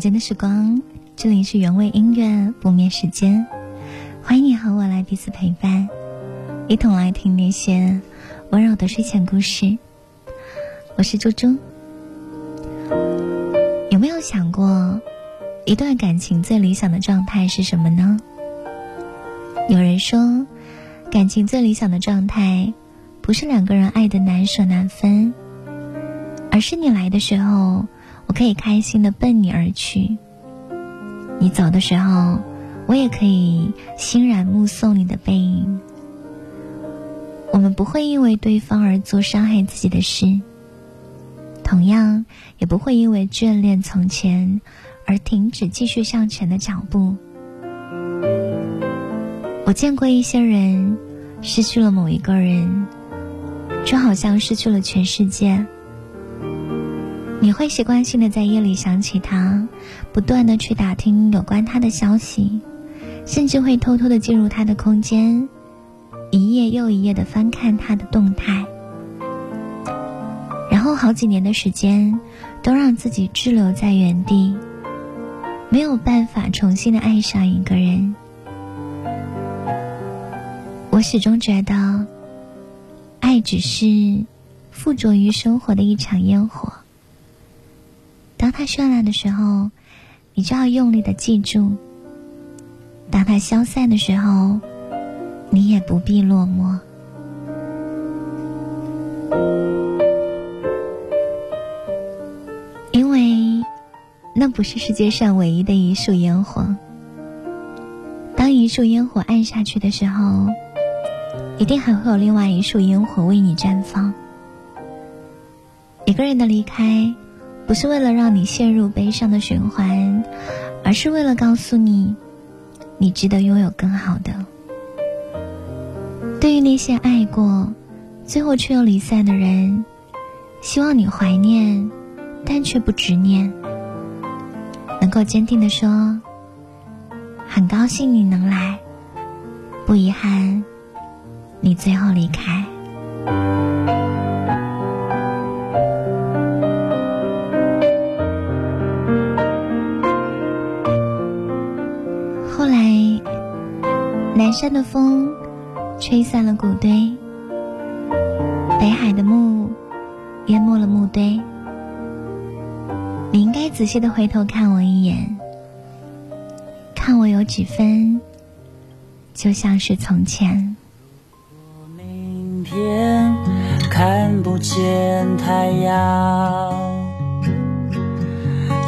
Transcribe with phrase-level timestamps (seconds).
[0.00, 0.82] 间的时光，
[1.14, 3.46] 这里是原味音乐不眠时间，
[4.22, 5.86] 欢迎你和我来彼此陪伴，
[6.68, 8.00] 一同来听那些
[8.50, 9.76] 温柔的睡前故事。
[10.96, 11.54] 我是猪猪。
[13.90, 14.98] 有没有想过，
[15.66, 18.18] 一段感情最理想的状态是什么呢？
[19.68, 20.46] 有人说，
[21.10, 22.72] 感情最理想的状态，
[23.20, 25.34] 不是两个人爱的难舍难分，
[26.50, 27.84] 而是你来的时候。
[28.30, 30.16] 我可以开心的奔你而去，
[31.40, 32.38] 你走的时候，
[32.86, 35.80] 我也可以欣然目送你的背影。
[37.52, 40.40] 我们不会因为对方而做伤害自己的事，
[41.64, 42.24] 同样
[42.58, 44.60] 也不会因为眷恋从前
[45.06, 47.16] 而停止继续向前的脚步。
[49.66, 50.96] 我见过一些人，
[51.42, 52.86] 失去了某一个人，
[53.84, 55.66] 就好像失去了全世界。
[57.42, 59.66] 你会习惯性的在夜里想起他，
[60.12, 62.60] 不断的去打听有关他的消息，
[63.24, 65.48] 甚至会偷偷的进入他的空间，
[66.30, 68.66] 一页又一页的翻看他的动态，
[70.70, 72.20] 然后好几年的时间
[72.62, 74.54] 都让自己滞留在原地，
[75.70, 78.14] 没有办法重新的爱上一个人。
[80.90, 82.06] 我始终觉得，
[83.20, 83.86] 爱只是
[84.70, 86.70] 附着于生活的一场烟火。
[88.40, 89.70] 当它绚烂的时候，
[90.32, 91.76] 你就要用力的记住；
[93.10, 94.58] 当它消散的时候，
[95.50, 96.78] 你也不必落寞。
[102.92, 103.62] 因为
[104.34, 106.74] 那不是世界上唯一的一束烟火。
[108.36, 110.46] 当一束烟火暗下去的时候，
[111.58, 114.14] 一定还会有另外一束烟火为你绽放。
[116.06, 117.14] 一个人的离开。
[117.70, 120.24] 不是为了让你陷入悲伤的循环，
[120.82, 122.16] 而是为了告诉你，
[122.98, 124.44] 你值得拥有更好的。
[126.40, 127.72] 对于那些爱过，
[128.24, 129.84] 最后却又离散的人，
[130.60, 131.88] 希望你怀念，
[132.44, 133.52] 但却不执念，
[135.00, 136.20] 能够坚定的说
[137.46, 138.80] ：“很高兴你能来，
[139.86, 140.64] 不遗憾，
[141.60, 142.64] 你最后离开。”
[154.40, 155.30] 南山的风，
[155.98, 157.14] 吹散了谷堆；
[158.80, 159.70] 北海的雾，
[160.46, 161.38] 淹没了墓堆。
[163.30, 165.36] 你应该仔细的回头看我一眼，
[166.94, 168.18] 看我有几分，
[169.34, 170.74] 就像是从前。
[171.94, 173.36] 明天
[173.90, 176.99] 看不见太阳。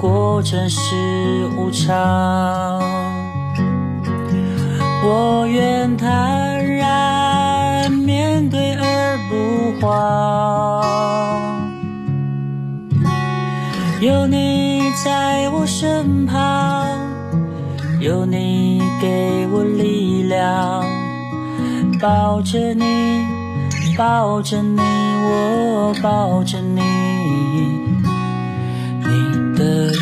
[0.00, 0.80] 过真是
[1.58, 1.92] 无常，
[5.04, 10.82] 我愿坦然面对而不慌。
[14.00, 16.88] 有你在我身旁，
[18.00, 20.82] 有你给我力量，
[22.00, 23.26] 抱着你，
[23.98, 27.19] 抱着你，我抱着你。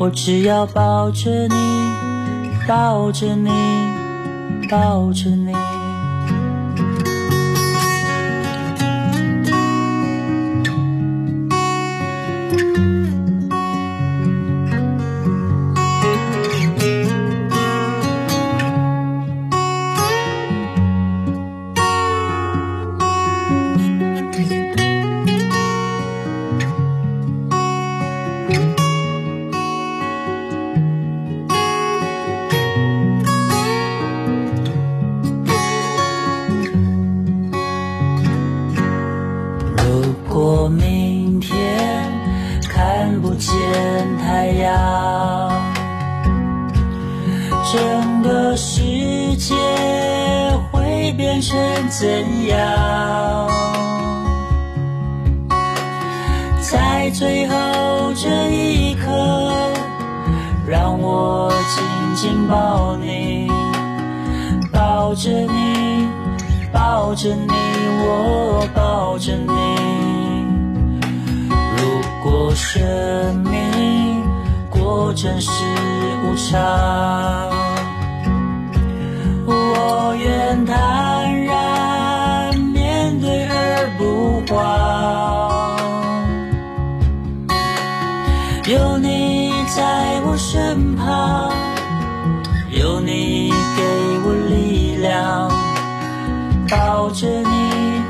[0.00, 1.54] 我只要抱着你，
[2.66, 3.50] 抱着你，
[4.66, 5.59] 抱着你。
[51.40, 51.58] 成
[51.88, 53.48] 怎样？
[56.60, 57.54] 在最后
[58.14, 59.10] 这一刻，
[60.66, 61.82] 让我紧
[62.14, 63.50] 紧抱你，
[64.72, 66.08] 抱着你，
[66.72, 67.52] 抱着你，
[68.02, 69.52] 我抱着你。
[71.76, 74.22] 如果生命
[74.70, 75.50] 果真是
[76.22, 77.50] 无常，
[79.46, 81.19] 我愿坦
[88.66, 91.50] 有你在我身旁，
[92.70, 93.82] 有你给
[94.24, 95.50] 我力量，
[96.68, 98.02] 抱着你，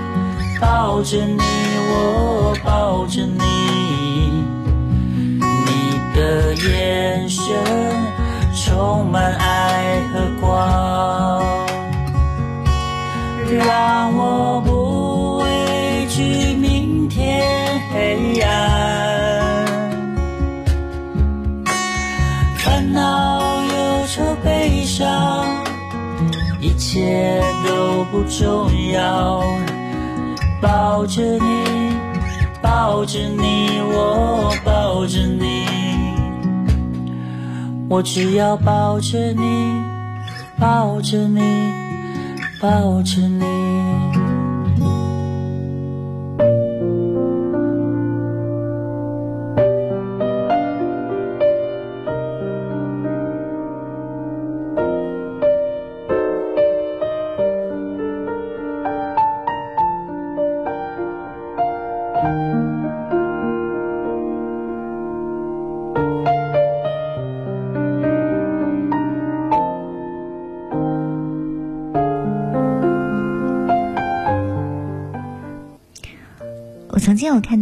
[0.61, 4.45] 抱着你，我抱着你，
[5.41, 7.45] 你的眼神
[8.55, 11.43] 充满爱和光，
[13.49, 14.61] 让我
[28.31, 29.43] 重要，
[30.63, 31.97] 抱着你，
[32.63, 35.67] 抱着你，我抱着你，
[37.89, 39.75] 我只要抱着你，
[40.59, 41.41] 抱着你，
[42.61, 43.60] 抱着你。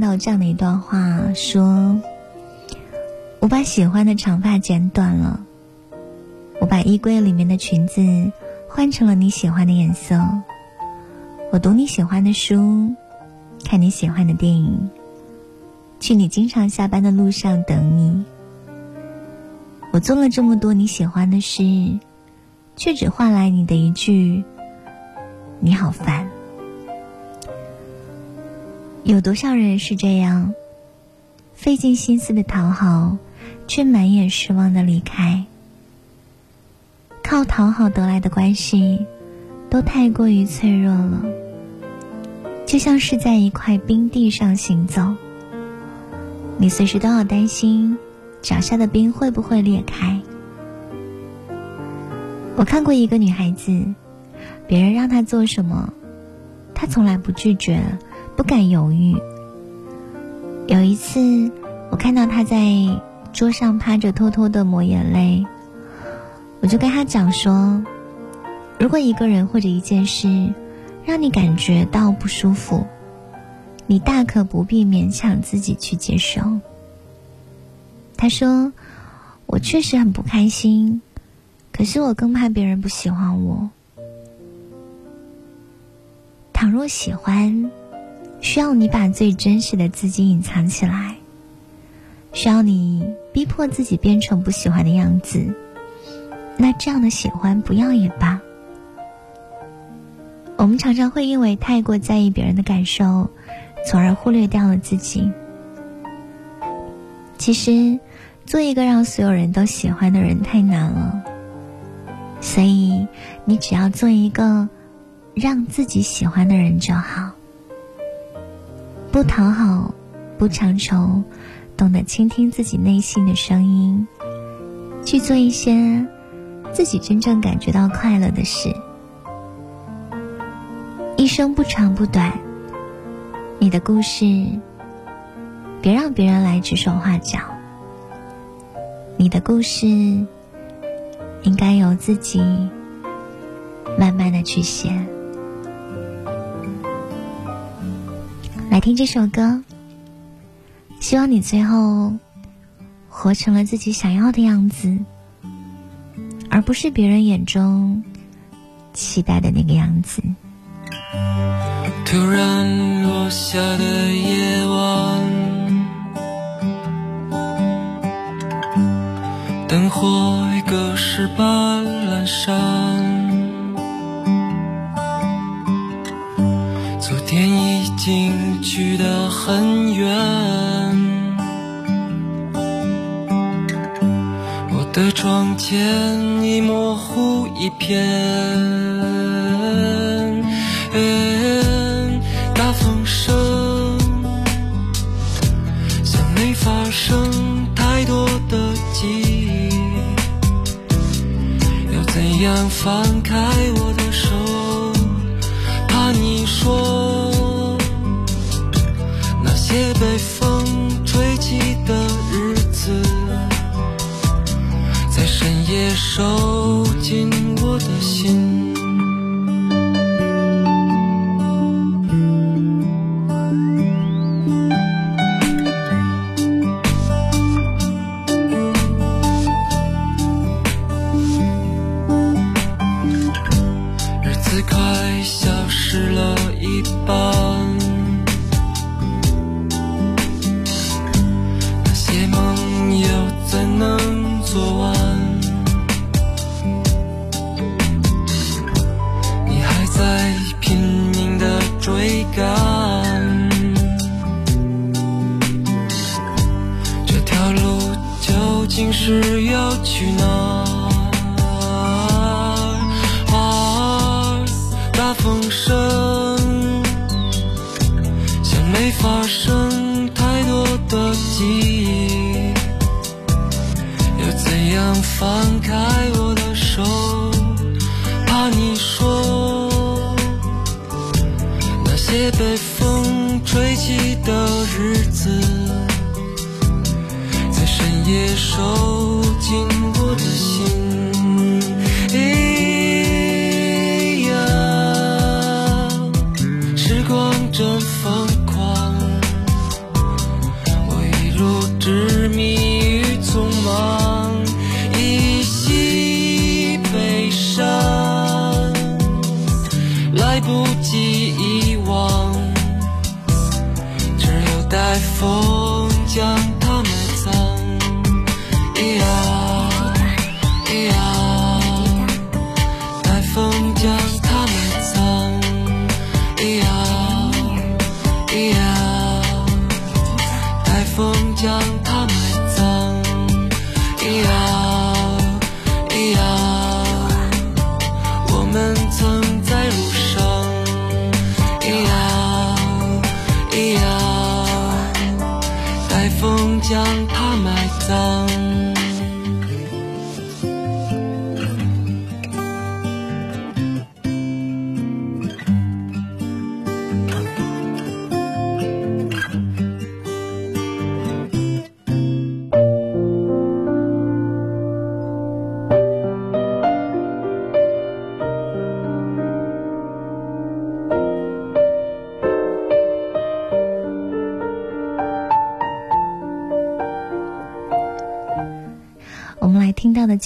[0.08, 2.00] 到这样的一段话，说
[3.40, 5.44] ：“我把喜欢的长发剪短了，
[6.62, 8.32] 我把衣柜里面的裙子
[8.70, 10.18] 换成了你喜欢的颜色，
[11.52, 12.94] 我读你喜欢的书，
[13.66, 14.88] 看你喜欢的电影，
[16.00, 18.24] 去你经常下班的路上等你。
[19.92, 21.62] 我做了这么多你喜欢的事，
[22.76, 24.42] 却只换来你的一句
[25.60, 26.26] ‘你好烦’。”
[29.04, 30.52] 有多少人是这样，
[31.54, 33.16] 费尽心思的讨好，
[33.66, 35.44] 却满眼失望的离开？
[37.22, 39.06] 靠讨好得来的关系，
[39.70, 41.22] 都太过于脆弱了，
[42.66, 45.14] 就像是在一块冰地上行走，
[46.58, 47.96] 你随时都要担心
[48.42, 50.20] 脚下的冰会不会裂开。
[52.56, 53.84] 我看过一个女孩子，
[54.66, 55.92] 别人让她做什么，
[56.74, 57.80] 她从来不拒绝。
[58.38, 59.16] 不敢犹豫。
[60.68, 61.50] 有一次，
[61.90, 62.56] 我看到他在
[63.32, 65.44] 桌上趴着，偷偷的抹眼泪，
[66.60, 67.82] 我就跟他讲说
[68.78, 70.54] ：“如果一个人或者一件事
[71.04, 72.86] 让你感觉到不舒服，
[73.88, 76.40] 你大可不必勉强自己去接受。”
[78.16, 78.72] 他说
[79.46, 81.02] ：“我确实很不开心，
[81.72, 83.68] 可是我更怕别人不喜欢我。
[86.52, 87.68] 倘若喜欢。”
[88.40, 91.16] 需要你把最真实的自己隐藏起来，
[92.32, 95.54] 需要你逼迫自己变成不喜欢的样子。
[96.56, 98.40] 那这样的喜欢不要也罢。
[100.56, 103.30] 我们常常会因为太过在意别人的感受，
[103.86, 105.30] 从而忽略掉了自己。
[107.38, 108.00] 其实，
[108.44, 111.22] 做一个让所有人都喜欢的人太难了，
[112.40, 113.06] 所以
[113.44, 114.68] 你只要做一个
[115.34, 117.30] 让自己喜欢的人就好，
[119.18, 119.92] 不讨好，
[120.38, 121.24] 不强求，
[121.76, 124.06] 懂得倾听自己内心的声音，
[125.04, 126.06] 去做一些
[126.72, 128.72] 自己真正感觉到快乐的事。
[131.16, 132.32] 一生不长不短，
[133.58, 134.24] 你的故事
[135.82, 137.40] 别让别人来指手画脚。
[139.16, 139.88] 你的故事
[141.42, 142.38] 应该由自己
[143.98, 144.92] 慢慢的去写。
[148.78, 149.60] 来听这首歌，
[151.00, 152.12] 希望你最后
[153.08, 154.96] 活成了自己想要的样子，
[156.48, 158.04] 而不是别人眼中
[158.92, 160.22] 期待的那个样子。
[162.04, 165.24] 突然落下的夜晚，
[169.66, 172.54] 灯火已隔世般阑珊，
[177.00, 180.08] 昨天已经去得很远，
[184.70, 188.06] 我的窗前已模糊一片。
[192.54, 193.98] 大风声，
[196.04, 199.70] 像没发生太多的记忆。
[201.94, 203.36] 要怎样放开
[271.36, 271.44] 记。
[271.44, 272.54] 忆
[274.18, 275.74] 又怎样放开
[276.18, 276.82] 我的手
[278.26, 280.16] 怕你说
[281.84, 285.30] 那些被风吹起的日子
[287.50, 289.66] 在深夜收紧
[290.00, 290.77] 我的心。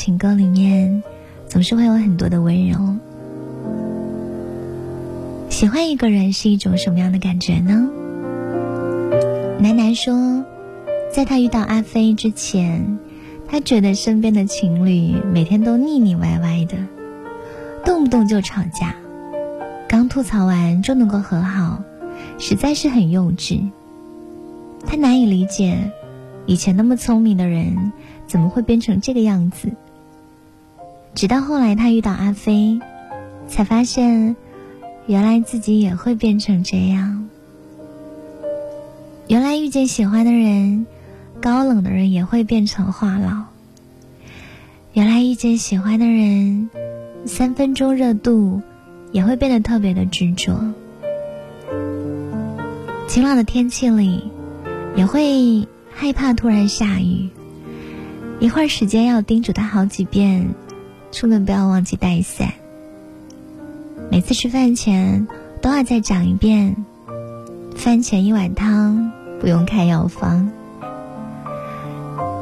[0.05, 1.05] 情歌里面，
[1.47, 2.77] 总是会有很多的温柔。
[5.49, 7.89] 喜欢一个人是一种什么样的感觉呢？
[9.61, 10.45] 楠楠说，
[11.15, 12.99] 在他遇到阿飞之前，
[13.47, 16.79] 他觉得身边的情侣每天都腻腻歪歪的，
[17.85, 18.97] 动不动就吵架，
[19.89, 21.81] 刚吐槽完就能够和好，
[22.41, 23.71] 实在是很幼稚。
[24.85, 25.93] 他难以理解，
[26.47, 27.93] 以前那么聪明的人，
[28.27, 29.69] 怎么会变成这个样子？
[31.15, 32.81] 直到后来他遇到阿飞，
[33.47, 34.35] 才发现，
[35.07, 37.29] 原来自己也会变成这样。
[39.29, 40.87] 原来遇见喜欢的人，
[41.41, 43.45] 高冷的人也会变成话痨。
[44.93, 46.71] 原来遇见喜欢的人，
[47.25, 48.61] 三分钟热度，
[49.13, 50.73] 也会变得特别的执着。
[53.07, 54.31] 晴朗的天气里，
[54.97, 57.29] 也会害怕突然下雨。
[58.41, 60.55] 一会儿时间要叮嘱他好几遍，
[61.13, 62.55] 出门不要忘记带伞。
[64.11, 65.29] 每次吃饭前
[65.61, 66.75] 都要再讲一遍，
[67.77, 70.51] 饭前一碗汤不用开药方。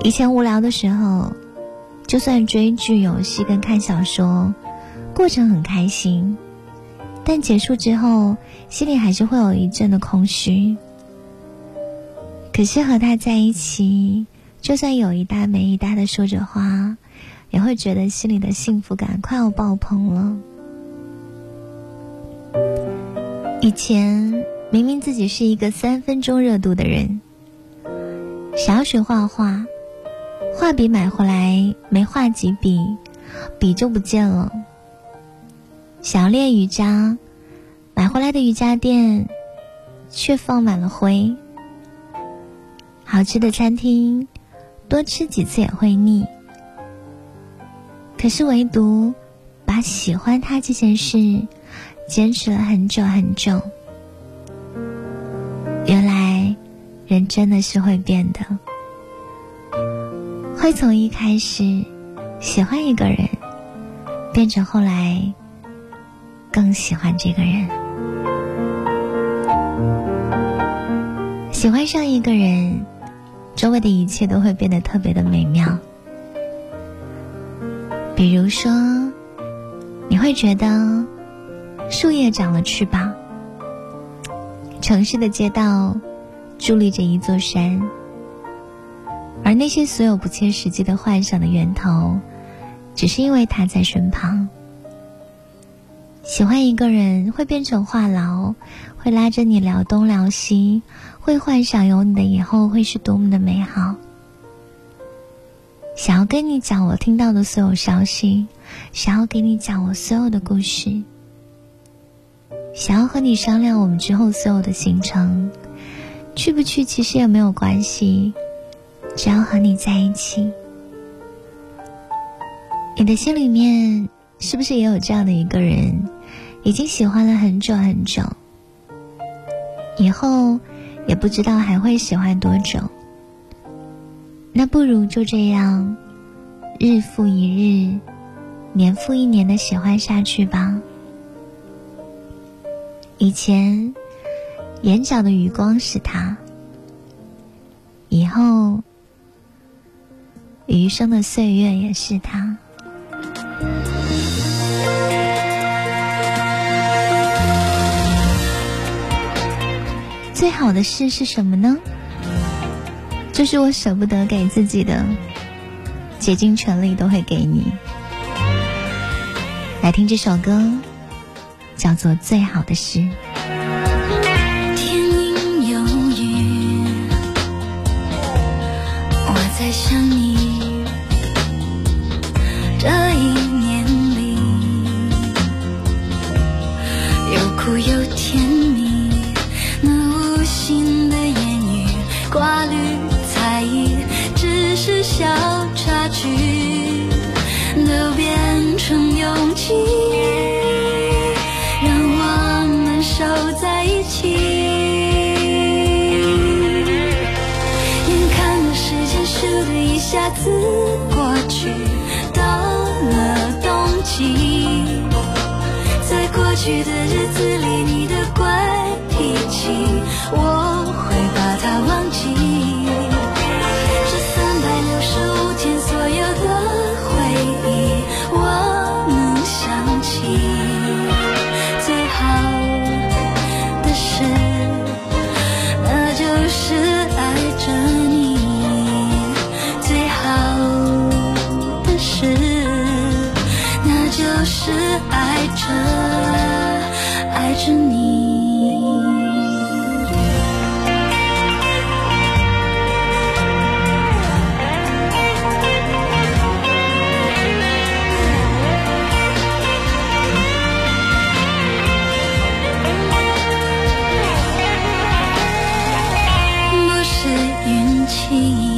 [0.03, 1.33] 以前无聊的时候。
[2.07, 4.53] 就算追剧、游戏跟看小说，
[5.15, 6.37] 过程很开心，
[7.25, 8.37] 但结束之后，
[8.69, 10.77] 心里还是会有一阵的空虚。
[12.53, 14.27] 可是和他在一起，
[14.61, 16.97] 就算有一搭没一搭的说着话，
[17.51, 20.37] 也会觉得心里的幸福感快要爆棚了。
[23.61, 27.21] 以前明明自己是一个三分钟热度的人，
[28.57, 29.67] 想要学画画。
[30.55, 32.81] 画笔买回来没画几笔，
[33.59, 34.51] 笔就不见了。
[36.03, 37.19] 想要练瑜伽，
[37.95, 39.29] 买回来的瑜伽垫
[40.09, 41.37] 却放满了灰。
[43.05, 44.27] 好吃的餐厅，
[44.89, 46.25] 多吃几次也会腻。
[48.21, 49.15] 可是唯独
[49.65, 51.19] 把喜欢他这件事
[52.07, 53.59] 坚持了很久很久。
[55.87, 56.55] 原来，
[57.07, 58.41] 人真的是会变的。
[60.55, 61.83] 会从一开始
[62.41, 63.27] 喜欢一个人，
[64.35, 65.33] 变成后来
[66.53, 67.67] 更喜欢这个人。
[71.53, 72.85] 喜欢上一个人，
[73.57, 75.79] 周围的一切都会变得特别的美妙。
[78.21, 78.71] 比如说，
[80.11, 81.07] 你会觉得
[81.91, 83.15] 树叶长了翅膀，
[84.83, 85.97] 城市的街道
[86.59, 87.81] 伫立着一座山。
[89.43, 92.19] 而那些所有不切实际的幻想的源头，
[92.95, 94.51] 只是因为他在身旁。
[96.23, 98.55] 喜欢一个人会变成话痨，
[98.99, 100.83] 会拉着你聊东聊西，
[101.21, 103.95] 会幻想有你的以后会是多么的美好。
[106.01, 108.47] 想要跟你讲我听到的所有消息，
[108.91, 111.03] 想要给你讲我所有的故事，
[112.75, 115.51] 想要和你商量我们之后所有的行程，
[116.35, 118.33] 去不去其实也没有关系。
[119.15, 120.51] 只要和你在一起，
[122.97, 124.09] 你的心里面
[124.39, 126.09] 是不是也有这样的一个人，
[126.63, 128.23] 已经喜欢了很久很久，
[129.99, 130.59] 以后
[131.07, 132.81] 也不知道还会喜欢多久？
[134.61, 135.97] 那不如就这样，
[136.79, 137.99] 日复一日，
[138.75, 140.79] 年复一年的喜欢下去吧。
[143.17, 143.95] 以前
[144.83, 146.37] 眼角的余光是他，
[148.11, 148.83] 以后。
[150.67, 152.59] 余生的岁月也是他。
[160.35, 161.79] 最好的事是什么呢？
[163.33, 165.05] 这是我舍不得给自己的，
[166.19, 167.73] 竭尽全力都会给你。
[169.83, 170.71] 来听这首歌，
[171.77, 172.99] 叫做《最好的事》。
[174.77, 175.81] 天阴有
[176.17, 176.85] 雨，
[179.27, 180.50] 我在想你。
[268.31, 268.70] 情。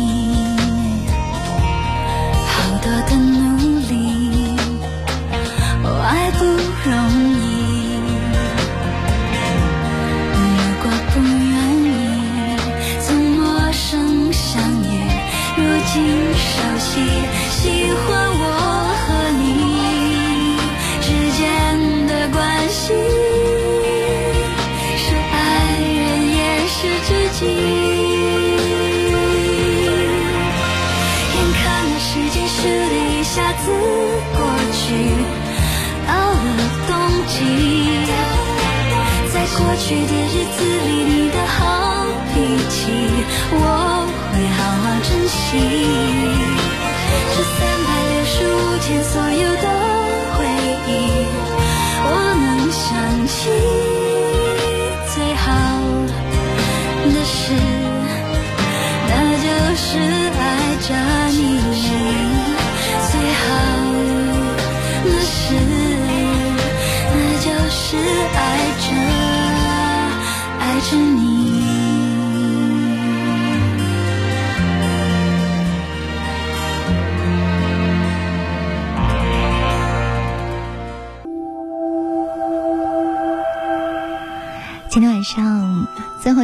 [48.83, 49.72] 前所有的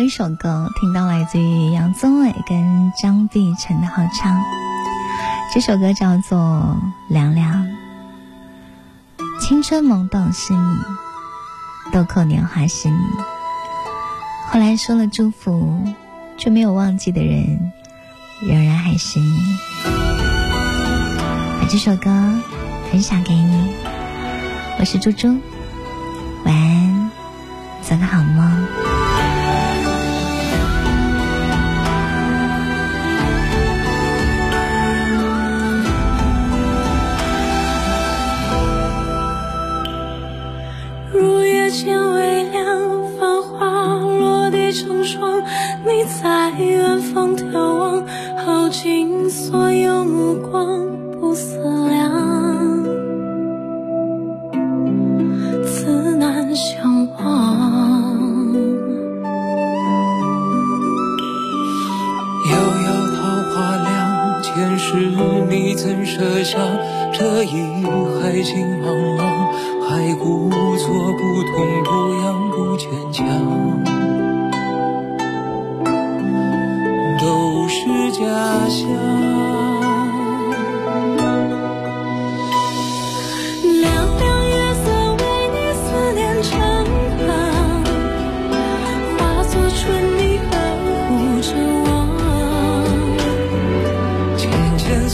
[0.00, 4.40] 一首歌听到来自于杨宗纬跟张碧晨的合唱，
[5.52, 6.38] 这首歌叫做
[7.12, 7.66] 《凉凉》。
[9.40, 10.76] 青春懵懂是你，
[11.92, 12.98] 豆蔻年华是你。
[14.50, 15.82] 后来说了祝福
[16.36, 17.72] 却没有忘记的人，
[18.40, 19.56] 仍然还是你。
[21.60, 22.10] 把这首歌
[22.90, 23.74] 分享给你，
[24.78, 25.28] 我是猪猪，
[26.44, 27.10] 晚安，
[27.82, 28.47] 做个好梦。
[45.88, 47.67] 你在远方眺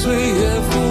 [0.04, 0.83] 岁月。